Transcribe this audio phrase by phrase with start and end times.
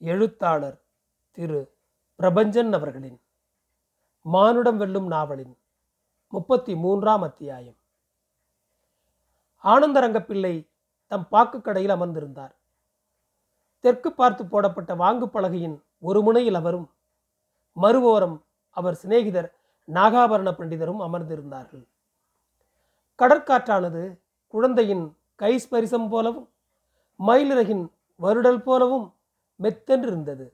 [0.00, 0.82] எழுத்தாளர்
[1.30, 1.74] திரு.
[2.18, 3.20] பிரபஞ்சன் அவர்களின்
[4.22, 5.58] மானுடம் வெல்லும் நாவலின்
[6.28, 7.76] முப்பத்தி மூன்றாம் அத்தியாயம்.
[9.64, 10.70] ஆனந்தரங்கப்பிள்ளை
[11.06, 12.54] தம் பாக்கு கடையில் அமர்ந்திருந்தார்.
[13.80, 16.94] தெற்கு பார்த்து போடப்பட்ட வாங்கு பலகையின் ஒரு முனையில் அவரும்
[17.76, 19.54] மறுவோரம் அவர் சிநேகிதர்
[19.86, 21.86] நாகாபரண பண்டிதரும் அமர்ந்திருந்தார்கள்.
[23.18, 26.48] கடற்காற்றானது குழந்தையின் கை ஸ்பரிசம் போலவும்
[27.26, 29.17] மயிலிறகின் வருடல் போலவும்
[29.60, 30.46] மெத்தென்றிருந்தது.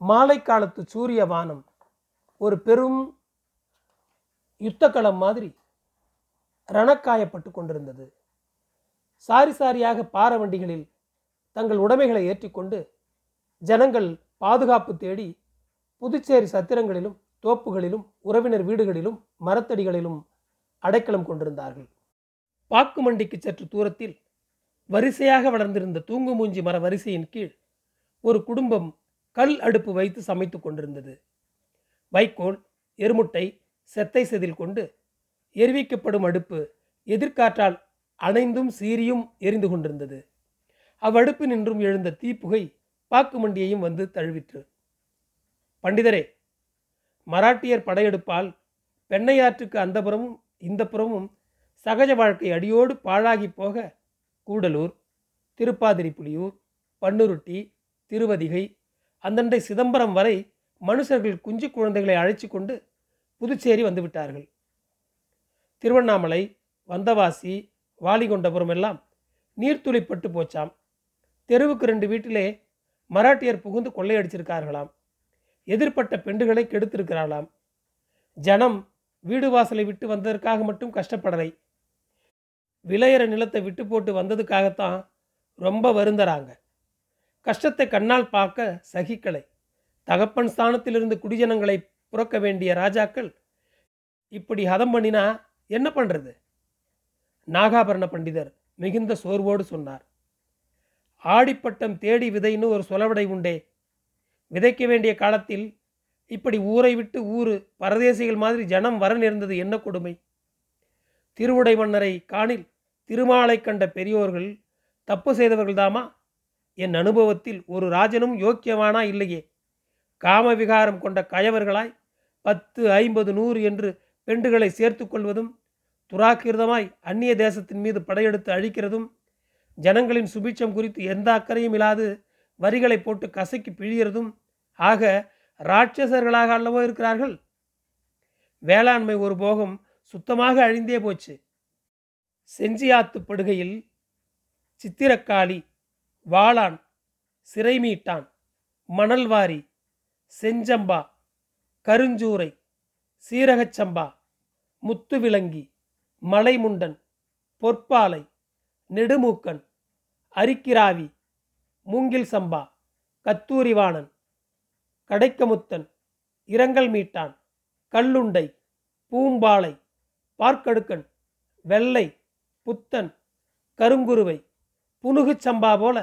[0.00, 1.62] மாலை காலத்து சூரிய வானம்
[2.40, 3.00] ஒரு பெரும்
[4.60, 5.50] யுத்தக்களம் மாதிரி
[6.68, 8.04] ரணக்காயப்பட்டு கொண்டிருந்தது.
[9.28, 10.84] சாரி சாரியாக பார வண்டிகளில்
[11.56, 12.78] தங்கள் உடைமைகளை ஏற்றிக்கொண்டு
[13.62, 15.28] ஜனங்கள் பாதுகாப்பு தேடி
[16.02, 20.18] புதுச்சேரி சத்திரங்களிலும் தோப்புகளிலும் உறவினர் வீடுகளிலும் மரத்தடிகளிலும்
[20.82, 21.88] அடைக்கலம் கொண்டிருந்தார்கள்.
[22.70, 24.14] பாக்குமண்டிக்கு சற்று தூரத்தில்
[24.90, 27.52] வரிசையாக வளர்ந்திருந்த தூங்குமூஞ்சி மர வரிசையின் கீழ்
[28.24, 28.88] ஒரு குடும்பம்
[29.36, 31.14] கல் அடுப்பு வைத்து சமைத்துக் கொண்டிருந்தது.
[32.12, 32.58] வைக்கோல்
[32.98, 33.44] எருமுட்டை
[33.96, 34.82] செத்தை செதில் கொண்டு
[35.56, 36.58] எரிவிக்கப்படும் அடுப்பு
[37.06, 37.76] எதிர்காற்றால்
[38.20, 40.18] அணைந்தும் சீரியும் எரிந்து கொண்டிருந்தது.
[41.02, 42.62] அவ்வடுப்பு நின்றும் எழுந்த தீப்புகை
[43.12, 44.60] பாக்கு மண்டியையும் வந்து தழுவிற்று.
[45.84, 46.22] பண்டிதரே
[47.26, 48.48] மராட்டியர் படையெடுப்பால்
[49.10, 51.28] பெண்ணையாற்றுக்கு அந்த புறமும் இந்த புறமும்
[51.86, 53.76] சகஜ வாழ்க்கை அடியோடு பாழாகி போக
[54.48, 54.92] கூடலூர்
[55.60, 56.54] திருப்பாதிரிப்புலியூர்
[57.02, 57.58] பன்னுருட்டி
[58.12, 58.62] திருவதிகை
[59.24, 60.54] அந்தண்டை சிதம்பரம் வரை
[60.86, 62.74] மனுஷர்கள் குஞ்சு குழந்தைகளை அழைச்சி கொண்டு
[63.40, 64.46] புதுச்சேரி வந்துவிட்டார்கள்.
[65.78, 67.54] திருவண்ணாமலை வந்தவாசி
[68.00, 68.98] வாலிகொண்டபுரம் எல்லாம்
[69.58, 70.72] நீர்த்துளிப்பட்டு போச்சாம்.
[71.44, 72.46] தெருவுக்கு ரெண்டு வீட்டிலே
[73.10, 74.90] மராட்டியர் புகுந்து கொள்ளையடிச்சிருக்கார்களாம்.
[75.68, 77.48] எதிர்ப்பட்ட பெண்டுகளை கெடுத்திருக்கிறாளாம்.
[78.38, 78.78] ஜனம்
[79.20, 81.48] வீடு வாசலை விட்டு வந்ததற்காக மட்டும் கஷ்டப்படலை.
[82.86, 84.98] விளையிற நிலத்தை விட்டு போட்டு வந்ததுக்காகத்தான்
[85.58, 86.50] ரொம்ப வருந்தறாங்க.
[87.46, 89.42] கஷ்டத்தை கண்ணால் பார்க்க சகிக்கலை.
[90.08, 91.76] தகப்பன் ஸ்தானத்திலிருந்து குடிஜனங்களை
[92.08, 93.30] புறக்க வேண்டிய ராஜாக்கள்
[94.28, 95.24] இப்படி ஹதம் பண்ணினா
[95.66, 96.32] என்ன பண்ணுறது
[97.48, 100.04] நாகாபரண பண்டிதர் மிகுந்த சோர்வோடு சொன்னார்.
[101.24, 103.54] ஆடிப்பட்டம் தேடி விதைன்னு ஒரு சொலவடை உண்டே.
[104.52, 105.66] விதைக்க வேண்டிய காலத்தில்
[106.26, 110.14] இப்படி ஊரை விட்டு ஊர் பரதேசிகள் மாதிரி ஜனம் வர நேர்ந்தது என்ன கொடுமை?
[111.38, 112.64] திருவுடை மன்னரை காணில்
[113.10, 114.50] திருமாலை கண்ட பெரியோர்கள்
[115.08, 116.02] தப்பு செய்தவர்கள்தாமா?
[116.74, 119.50] என் அனுபவத்தில் ஒரு ராஜனும் யோக்கியமானா இல்லையே.
[120.16, 121.98] காம விகாரம் கொண்ட கயவர்களாய்
[122.40, 123.88] பத்து ஐம்பது நூறு என்று
[124.26, 125.60] பெண்டுகளை சேர்த்து கொள்வதும்
[126.12, 129.06] துராக்கிருதமாய் அந்நிய தேசத்தின் மீது படையெடுத்து அழிக்கிறதும்
[129.74, 134.30] ஜனங்களின் சுபிட்சம் குறித்து எந்த அக்கறையும் இல்லாது வரிகளை போட்டு கசக்கி பிழியறதும்
[134.78, 137.34] ஆக ராட்சசர்களாக அல்லவோ இருக்கிறார்கள்?
[138.58, 141.34] வேளாண்மை ஒரு போகம் சுத்தமாக அழிந்தே போச்சு.
[142.58, 143.76] செஞ்சியாத்து படுகையில்
[144.84, 145.58] சித்திரக்காளி
[146.26, 146.76] வாளான்
[147.48, 148.26] சிறைமீட்டான்
[148.88, 149.60] மணல்வாரி
[150.34, 151.00] செஞ்சம்பா
[151.86, 152.50] கருஞ்சூரை
[153.24, 154.06] சீரகச்சம்பா
[154.82, 155.64] முத்துவிலங்கி
[156.22, 156.96] மலைமுண்டன்
[157.62, 158.22] பொற்பாலை
[158.90, 159.60] நெடுமூக்கன்
[160.36, 161.06] அரிக்கிராவி
[161.86, 162.62] மூங்கில் சம்பா
[163.26, 164.08] கத்தூரிவாணன்
[165.10, 165.86] கடைக்கமுத்தன்
[166.48, 167.34] இரங்கல் மீட்டான்
[167.92, 168.44] கல்லுண்டை
[169.12, 169.72] பூம்பாலை
[170.40, 171.04] பார்க்கடுக்கன்
[171.64, 172.06] வெள்ளை
[172.66, 173.10] புத்தன்
[173.78, 174.36] கருங்குருவை
[175.02, 175.98] புனுகு சம்பா போல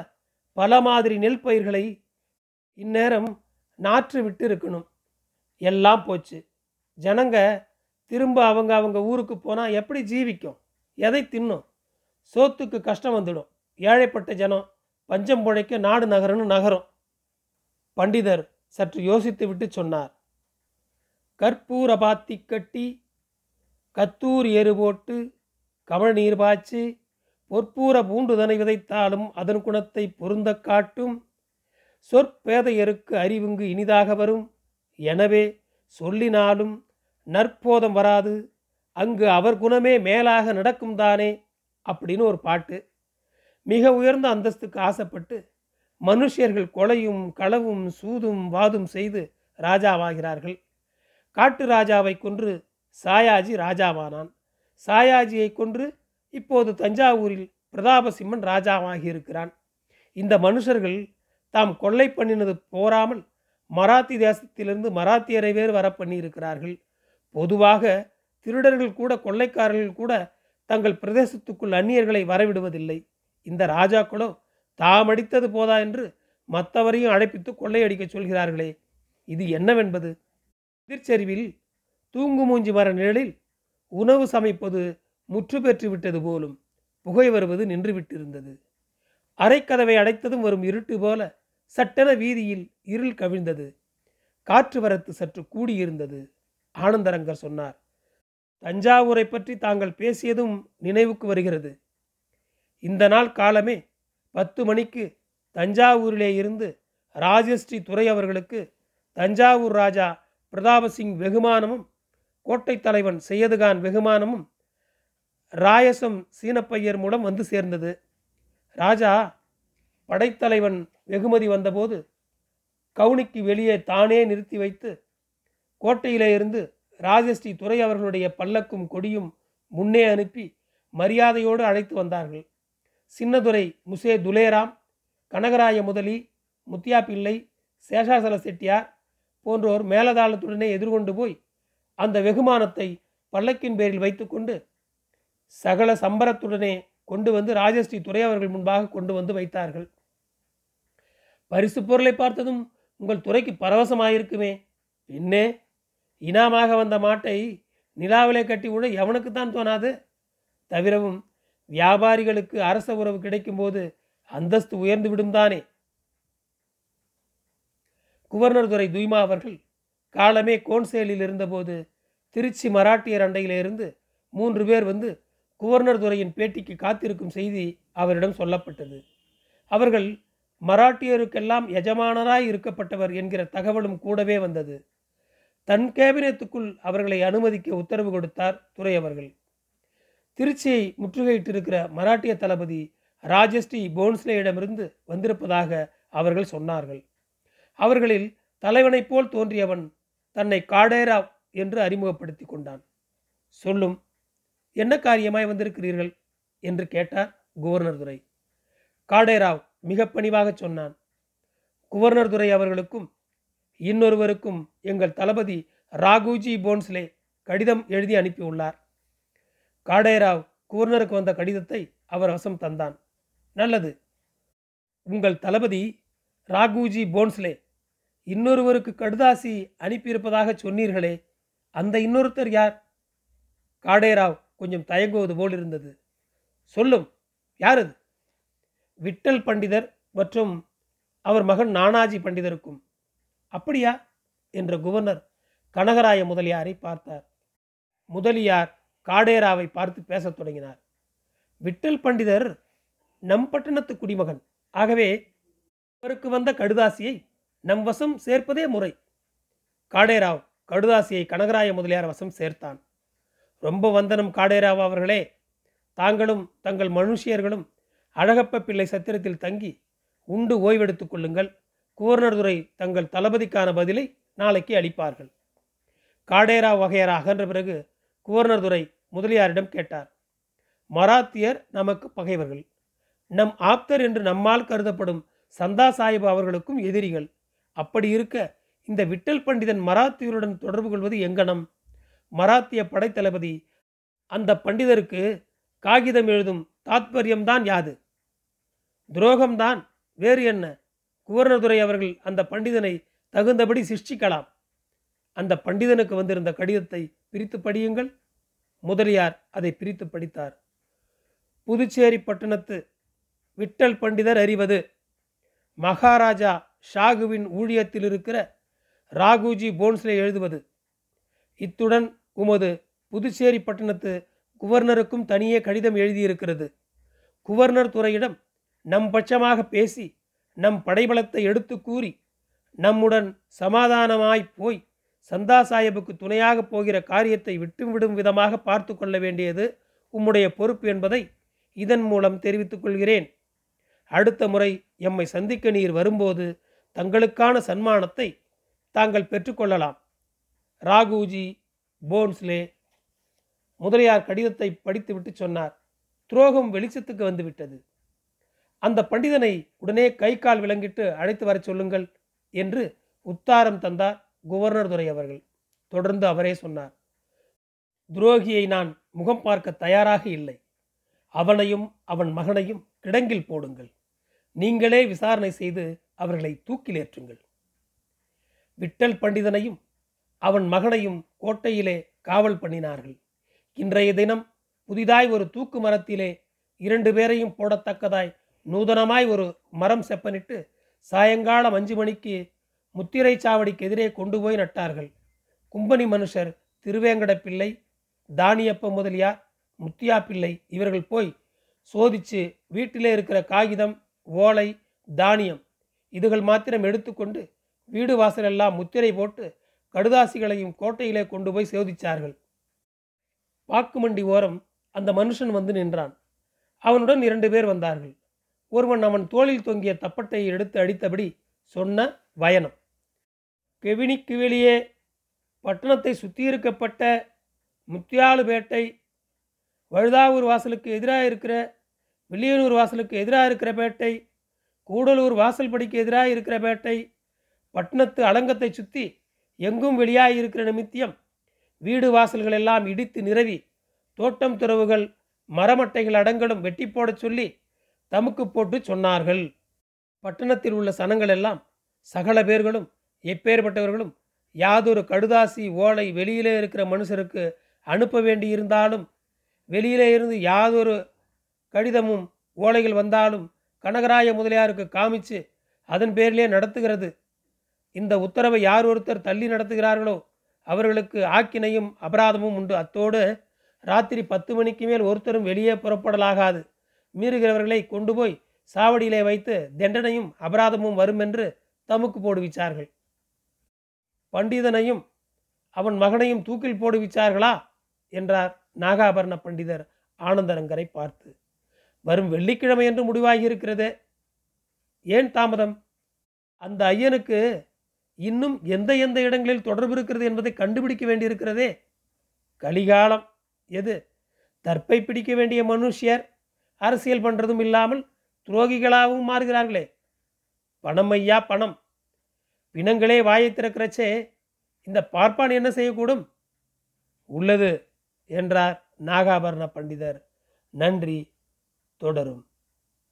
[0.53, 1.83] பல மாதிரி நெல் பயிர்களை
[2.73, 3.43] இந்நேரம்
[3.75, 4.87] நாற்று விட்டு இருக்கணும்
[5.57, 6.47] எல்லாம் போச்சு.
[7.01, 7.67] ஜனங்க
[8.05, 10.57] திரும்ப அவங்க அவங்க ஊருக்கு போனால் எப்படி ஜீவிக்கும்?
[10.95, 11.65] எதை தின்னும்?
[12.35, 13.47] சோத்துக்கு கஷ்டம் வந்துடும்.
[13.75, 14.69] ஏழைப்பட்ட ஜனம்
[15.05, 16.85] பஞ்சம் புழைக்க நாடு நகரன்னு நகரும்.
[17.97, 20.13] பண்டிதர் சற்று யோசித்து விட்டு சொன்னார்.
[21.39, 23.03] கற்பூர பாத்தி கட்டி
[23.95, 25.15] கத்தூர் எரு போட்டு
[25.87, 26.81] கமழ் நீர் பாய்ச்சி
[27.51, 31.15] பொற்பூர பூண்டுதனை விதைத்தாலும் அதன் குணத்தை பொருந்த காட்டும்.
[32.11, 34.45] சொற்பேதையருக்கு அறிவுங்கு இனிதாக வரும்.
[34.95, 35.43] எனவே
[35.99, 36.85] சொல்லினாலும்
[37.23, 38.33] நற்போதம் வராது.
[38.91, 41.31] அங்கு அவர் குணமே மேலாக நடக்கும் தானே
[41.85, 42.77] அப்படின்னு ஒரு பாட்டு.
[43.63, 45.37] மிக உயர்ந்த அந்தஸ்துக்கு ஆசைப்பட்டு
[46.01, 49.21] மனுஷர்கள் கொலையும் களவும் சூதும் வாதும் செய்து
[49.59, 50.57] ராஜாவாகிறார்கள்.
[51.31, 52.51] காட்டு ராஜாவை கொன்று
[53.05, 54.29] சாயாஜி ராஜாவானான்.
[54.87, 55.85] சாயாஜியை கொன்று
[56.29, 59.51] இப்போது தஞ்சாவூரில் பிரதாபசிம்மன் ராஜாவாகி இருக்கிறான்
[60.13, 61.13] இந்த மனுஷர்கள்
[61.53, 63.21] தாம் கொள்ளை பண்ணினது போராமல்
[63.71, 66.75] மராத்தி தேசத்திலிருந்து மராத்தியரை வேறு வர பண்ணியிருக்கிறார்கள்.
[67.31, 70.11] பொதுவாக திருடர்கள் கூட கொள்ளைக்காரர்கள் கூட
[70.65, 72.97] தங்கள் பிரதேசத்துக்குள் அந்நியர்களை வரவிடுவதில்லை.
[73.41, 74.29] இந்த ராஜாக்களோ
[74.75, 76.03] தாம் அடித்தது போதா என்று
[76.49, 78.69] மற்றவரையும் அழைப்பித்து கொள்ளையடிக்க சொல்கிறார்களே.
[79.27, 80.09] இது என்னவென்பது?
[80.89, 81.45] எதிர்ச்சரிவில்
[82.15, 83.33] தூங்குமூஞ்சி மர நிழலில்
[83.91, 84.81] உணவு சமைப்பது
[85.29, 86.55] முற்று பெற்றுவிட்டது போலும்
[87.05, 88.53] புகை வருவது நின்றுவிட்டிருந்தது
[89.39, 91.21] அரைக்கதவை அடைத்ததும் வரும் இருட்டு போல
[91.75, 93.67] சட்டென வீதியில் இருள் கவிழ்ந்தது.
[94.47, 96.19] காற்று வரத்து சற்று கூடியிருந்தது.
[96.75, 97.77] ஆனந்தரங்கர் சொன்னார்
[98.63, 101.71] தஞ்சாவூரை பற்றி தாங்கள் பேசியதும் நினைவுக்கு வருகிறது.
[102.83, 103.77] இந்த நாள் காலமே
[104.35, 105.03] பத்து மணிக்கு
[105.55, 106.67] தஞ்சாவூரிலே இருந்து
[107.15, 108.59] ராஜஸ்ரீ துறை அவர்களுக்கு
[109.17, 110.07] தஞ்சாவூர் ராஜா
[110.53, 111.85] பிரதாபசிங் வெகுமானமும்
[112.45, 114.45] கோட்டை தலைவன் செய்யதுகான் வெகுமானமும்
[115.53, 117.91] ராயசம் சீனப்பையர் மூலம் வந்து சேர்ந்தது.
[118.77, 119.13] ராஜா
[120.09, 122.09] படைத்தலைவன் வெகுமதி வந்தபோது
[122.97, 125.03] கவுனிக்கு வெளியே தானே நிறுத்தி வைத்து
[125.77, 126.61] கோட்டையிலே இருந்து
[126.99, 129.29] ராஜஸ்ரீ துறை அவர்களுடைய பல்லக்கும் கொடியும்
[129.67, 130.45] முன்னே அனுப்பி
[130.93, 132.45] மரியாதையோடு அழைத்து வந்தார்கள்.
[133.15, 134.73] சின்னதுரை முசே துலேராம்
[135.27, 136.17] கனகராய முதலி
[136.67, 137.35] முத்தியா பிள்ளை
[137.91, 138.87] சேஷாசல செட்டியார்
[139.45, 141.35] போன்றோர் மேலதாளத்துடனே எதிர்கொண்டு போய்
[141.95, 142.87] அந்த வெகுமானத்தை
[143.33, 144.55] பல்லக்கின் பேரில் வைத்துக்கொண்டு
[145.57, 146.73] சகல சம்பரத்துடனே
[147.03, 149.87] கொண்டு வந்து ராஜஸ்ரீ துறை அவர்கள் முன்பாக கொண்டு வந்து வைத்தார்கள்.
[151.51, 152.61] பரிசு பொருளை பார்த்ததும்
[152.99, 154.51] உங்கள் துறைக்கு பரவசமாயிருக்குமே.
[155.05, 155.35] என்ன
[156.21, 157.37] இனாமாக வந்த மாட்டை
[157.97, 159.89] நிலாவிலே கட்டி விட எவனுக்குத்தான் தோணாது?
[160.71, 161.19] தவிரவும்
[161.69, 163.81] வியாபாரிகளுக்கு அரச உறவு கிடைக்கும்போது
[164.31, 165.59] அந்தஸ்து உயர்ந்து விடும் தானே.
[168.31, 169.57] குவர்னர் துறை துய்மா அவர்கள்
[170.15, 171.75] காலமே கோன்சேலில் இருந்தபோது
[172.35, 173.87] திருச்சி மராட்டியர் அண்டையிலிருந்து
[174.33, 175.09] மூன்று பேர் வந்து
[175.59, 179.03] குவர்னர் துறையின் பேட்டிக்கு காத்திருக்கும் செய்தி அவரிடம் சொல்லப்பட்டது.
[179.65, 180.19] அவர்கள்
[180.67, 184.85] மராட்டியருக்கெல்லாம் எஜமானராய் இருக்கப்பட்டவர் என்கிற தகவலும் கூடவே வந்தது.
[185.63, 189.35] தன் கேபினத்துக்குள் அவர்களை அனுமதிக்க உத்தரவு கொடுத்தார் துறை அவர்கள்.
[190.39, 197.05] திருச்சியை முற்றுகையிட்டிருக்கிற மராட்டிய தளபதி ராஜஸ்ரீ போன்ஸ்லேயிடமிருந்து வந்திருப்பதாக அவர்கள் சொன்னார்கள்.
[197.73, 199.93] அவர்களில் தலைவனைப் போல் தோன்றியவன்
[200.31, 202.83] தன்னை காடேரா என்று அறிமுகப்படுத்தி கொண்டான்.
[203.47, 204.03] சொல்லும்
[204.71, 206.17] என்ன காரியமாய் வந்திருக்கிறீர்கள்?
[206.59, 208.27] என்று கேட்டார் குவர்னர் துரை.
[209.09, 210.97] காடேராவ் மிக பணிவாக சொன்னான்.
[211.91, 213.13] குவர்னர் துரை அவர்களுக்கும்
[213.79, 217.13] இன்னொருவருக்கும் எங்கள் தளபதி ராகுஜி போன்ஸ்லே
[217.43, 218.79] கடிதம் எழுதி அனுப்பியுள்ளார்.
[219.85, 222.99] காடேராவ் குவர்னருக்கு வந்த கடிதத்தை அவர் வசம் தந்தான்.
[223.53, 224.01] நல்லது.
[225.03, 226.03] உங்கள் தளபதி
[226.47, 227.61] ராகுஜி போன்ஸ்லே
[228.23, 231.23] இன்னொருவருக்கு கடுதாசி அனுப்பியிருப்பதாக சொன்னீர்களே
[231.69, 232.85] அந்த இன்னொருத்தர் யார்?
[233.83, 235.99] காடேராவ் கொஞ்சம் தயங்குவது போல் இருந்தது.
[236.63, 237.13] சொல்லும்
[237.57, 237.95] யார் அது
[239.03, 240.69] விட்டல் பண்டிதர் மற்றும்
[241.21, 242.79] அவர் மகன் நானாஜி பண்டிதருக்கும்.
[243.47, 244.07] அப்படியா?
[244.51, 245.23] என்ற குவர்னர்
[245.73, 247.25] கனகராய முதலியாரை பார்த்தார்.
[248.05, 250.79] முதலியார் காடேராவை பார்த்து பேசத் தொடங்கினார்.
[251.63, 252.59] விட்டல் பண்டிதர்
[253.19, 254.43] நம் பட்டணத்து குடிமகன்.
[254.71, 255.35] ஆகவே
[255.99, 257.29] அவருக்கு வந்த கடுதாசியை
[257.59, 258.97] நம் வசம் சேர்ப்பதே முறை.
[259.91, 262.81] காடேராவ் கடுதாசியை கனகராய முதலியார் வசம் சேர்த்தான்.
[263.59, 265.21] ரொம்ப வந்தனம் காடேராவ் அவர்களே
[265.93, 267.65] தாங்களும் தங்கள் மனுஷியர்களும்
[268.15, 269.71] அழகப்ப பிள்ளை சத்திரத்தில் தங்கி
[270.27, 271.49] உண்டு ஓய்வெடுத்துக் கொள்ளுங்கள்.
[271.97, 275.29] குவர்னர் துறை தங்கள் தளபதிக்கான பதிலை நாளைக்கு அளிப்பார்கள்.
[276.29, 277.75] காடேரா வகையரா அகன்ற பிறகு
[278.27, 280.09] குவர்னர் துறை முதலியாரிடம் கேட்டார்
[280.91, 282.63] மராத்தியர் நமக்கு பகைவர்கள்.
[283.31, 285.21] நம் ஆப்தர் என்று நம்மால் கருதப்படும்
[285.59, 287.27] சந்தா சாஹிப் அவர்களுக்கும் எதிரிகள்.
[287.77, 288.55] அப்படி இருக்க
[288.87, 291.63] இந்த விட்டல் பண்டிதன் மராத்தியருடன் தொடர்பு கொள்வது எங்கனம்
[292.29, 293.67] மராத்திய படைத்தளபதி.
[294.25, 295.45] அந்த பண்டிதருக்கு
[295.79, 297.99] காகிதம் எழுதும் தாத்பரியம்தான் யாது?
[299.13, 300.79] துரோகம்தான் வேறு என்ன?
[301.29, 304.47] குவர்ணதுரை அவர்கள் அந்த பண்டிதனை தகுந்தபடி சிருஷ்டிக்கலாம்.
[305.33, 308.15] அந்த பண்டிதனுக்கு வந்திருந்த கடிதத்தை பிரித்து படியுங்கள்.
[308.79, 310.61] முதலியார் அதை பிரித்து படித்தார்.
[311.63, 312.87] புதுச்சேரி பட்டணத்து
[313.57, 314.89] விட்டல் பண்டிதர் அறிவது
[315.73, 318.59] மகாராஜா ஷாகுவின் ஊழியத்தில் இருக்கிற
[319.13, 320.65] ராகுஜி போன்ஸ்லே எழுதுவது.
[321.55, 322.69] இத்துடன் உமது
[323.13, 324.13] புதுச்சேரி பட்டணத்து
[324.61, 326.65] குவர்னருக்கும் தனியே கடிதம் எழுதியிருக்கிறது.
[327.49, 328.35] குவர்னர் துறையிடம்
[328.85, 330.05] நம் பட்சமாக பேசி
[330.57, 332.11] நம் படைபலத்தை எடுத்து கூறி
[332.79, 333.27] நம்முடன்
[333.59, 334.79] சமாதானமாய் போய்
[335.31, 339.65] சந்தா சாஹிபுக்கு துணையாக போகிற காரியத்தை விட்டுவிடும் விதமாக பார்த்து கொள்ள வேண்டியது
[340.13, 341.21] உம்முடைய பொறுப்பு என்பதை
[341.77, 343.27] இதன் மூலம் தெரிவித்துக் கொள்கிறேன்.
[344.11, 344.71] அடுத்த முறை
[345.07, 346.45] எம்மை சந்திக்க நீர் வரும்போது
[346.95, 348.27] தங்களுக்கான சன்மானத்தை
[348.95, 349.97] தாங்கள் பெற்றுக்கொள்ளலாம்
[350.81, 351.45] ராகுஜி
[352.01, 352.59] போன்ஸ்லே
[353.81, 355.73] முதலியார் கடிதத்தை படித்துவிட்டு சொன்னார்.
[356.25, 357.77] துரோகம் வெளிச்சத்துக்கு வந்துவிட்டது.
[358.83, 362.05] அந்த பண்டிதனை உடனே கை கால் விளங்கிட்டு அழைத்து வரச் சொல்லுங்கள்
[362.53, 362.83] என்று
[363.25, 364.17] உத்தாரம் தந்தார்
[364.49, 365.41] குவர்னர் துரை அவர்கள்.
[365.87, 366.93] தொடர்ந்து அவரே சொன்னார்
[368.15, 370.55] துரோகியை நான் முகம் பார்க்க தயாராக இல்லை.
[371.35, 373.89] அவனையும் அவன் மகனையும் கிடங்கில் போடுங்கள்.
[374.55, 375.83] நீங்களே விசாரணை செய்து
[376.15, 377.39] அவர்களை தூக்கிலேற்றுங்கள்
[378.79, 379.77] விட்டல் பண்டிதனையும்
[380.41, 383.15] அவன் மகனையும் கோட்டையிலே காவல் பண்ணினார்கள்.
[383.77, 384.43] இன்றைய தினம்
[384.89, 386.29] புதிதாய் ஒரு தூக்கு மரத்திலே
[386.81, 388.31] இரண்டு பேரையும் போடத்தக்கதாய்
[388.65, 390.57] நூதனமாய் ஒரு மரம் செப்பனிட்டு
[391.11, 392.35] சாயங்காலம் அஞ்சு மணிக்கு
[392.95, 395.09] முத்திரை சாவடிக்கு எதிரே கொண்டு போய் நட்டார்கள்.
[395.73, 396.51] கும்பனி மனுஷர்
[396.85, 397.69] திருவேங்கட பிள்ளை
[398.29, 399.39] தானியப்ப முதலியார்
[399.79, 401.29] முத்தியா பிள்ளை இவர்கள் போய்
[401.93, 403.95] சோதிச்சு வீட்டிலே இருக்கிற காகிதம்
[404.27, 404.67] ஓலை
[405.07, 405.61] தானியம்
[406.13, 407.41] இதுகள் மாத்திரம் எடுத்துக்கொண்டு
[407.89, 409.45] வீடு வாசலெல்லாம் முத்திரை போட்டு
[409.95, 412.35] கடுதாசிகளையும் கோட்டையிலே கொண்டு போய் சோதிச்சார்கள்.
[413.69, 414.57] வாக்குமண்டி ஓரம்
[414.95, 416.13] அந்த மனுஷன் வந்து நின்றான்.
[416.83, 418.13] அவனுடன் இரண்டு பேர் வந்தார்கள்.
[418.71, 421.27] ஒருவன் அவன் தோளில் தொங்கிய தப்பட்டையை எடுத்து அடித்தபடி
[421.75, 422.75] சொன்ன வயனம்.
[423.83, 424.75] கெவினிக்கு வெளியே
[425.65, 427.03] பட்டணத்தை சுத்தியிருக்கப்பட்ட
[427.89, 428.83] முத்தியாலுபேட்டை
[429.91, 431.53] வழுதாவூர் வாசலுக்கு எதிராக இருக்கிற
[432.31, 434.11] வில்லியனூர் வாசலுக்கு எதிராக இருக்கிற பேட்டை
[434.89, 436.97] கூடலூர் வாசல் படிக்கு எதிராக இருக்கிற பேட்டை
[437.75, 439.05] பட்டணத்து அலங்கத்தை சுற்றி
[439.59, 441.13] எங்கும் வெளியாக இருக்கிற நிமித்தியம்.
[441.77, 443.57] வீடு வாசல்கள் எல்லாம் இடித்து நிரவி
[444.19, 445.05] தோட்டம் துறவுகள்
[445.49, 447.47] மரமட்டைகள் அடங்கலும் வெட்டி போடச் சொல்லி
[448.11, 449.43] தமுக்கு போட்டு சொன்னார்கள்.
[450.23, 451.59] பட்டணத்தில் உள்ள சனங்கள் எல்லாம்
[452.01, 452.87] சகல பேர்களும்
[453.23, 454.11] எப்பேற்பட்டவர்களும்
[454.55, 457.43] யாதொரு கடுதாசி ஓலை வெளியிலே இருக்கிற மனுஷருக்கு
[457.87, 459.05] அனுப்ப வேண்டியிருந்தாலும்
[459.69, 460.95] வெளியிலே இருந்து யாதொரு
[461.73, 462.25] கடிதமும்
[462.57, 463.45] ஓலைகள் வந்தாலும்
[463.83, 465.39] கனகராய முதலியாருக்கு காமிச்சு
[465.89, 467.07] அதன் பேரிலே நடத்துகிறது.
[467.91, 470.15] இந்த உத்தரவை யார் ஒருத்தர் தள்ளி நடத்துகிறார்களோ
[470.67, 472.75] அவர்களுக்கு ஆக்கினையும் அபராதமும் உண்டு.
[472.75, 473.21] அத்தோடு
[473.83, 476.61] ராத்திரி பத்து மணிக்கு மேல் ஒருத்தரும் வெளியே புறப்படலாகாது.
[477.15, 478.41] மீறுகிறவர்களை கொண்டு போய்
[478.75, 481.45] சாவடியிலே வைத்து தண்டனையும் அபராதமும் வரும் என்று
[481.89, 482.89] தமுக்கு போடுவிச்சார்கள்.
[484.33, 485.01] பண்டிதனையும்
[485.77, 487.53] அவன் மகனையும் தூக்கில் போடுவிச்சார்களா?
[488.13, 489.83] என்றார் நாகாபரண பண்டிதர்
[490.19, 491.29] ஆனந்தரங்கரை பார்த்து.
[492.05, 493.89] வரும் வெள்ளிக்கிழமை என்று முடிவாகி இருக்கிறதே
[495.05, 495.73] ஏன் தாமதம்?
[496.57, 497.39] அந்த ஐயனுக்கு
[498.19, 501.79] இன்னும் எந்த எந்த இடங்களில் தொடர்பு இருக்கிறது என்பதை கண்டுபிடிக்க வேண்டியிருக்கிறதே
[502.61, 503.25] கலிகாலம்.
[503.65, 504.09] எது?
[504.61, 506.29] தற்பை பிடிக்க வேண்டிய மனுஷியர்
[506.75, 508.11] அரசியல் பண்ணுறதும் இல்லாமல்
[508.47, 509.95] துரோகிகளாகவும் மாறுகிறார்களே.
[510.79, 511.83] பணம் ஐயா பணம்.
[512.73, 514.33] பிணங்களே வாயை திறக்கிறச்சே
[514.83, 516.29] இந்த பார்ப்பான் என்ன செய்யக்கூடும்?
[517.25, 517.87] உள்ளது
[518.25, 520.19] என்றார் நாகாபரண பண்டிதர்.
[520.69, 521.33] நன்றி
[521.97, 522.48] தொடரும்.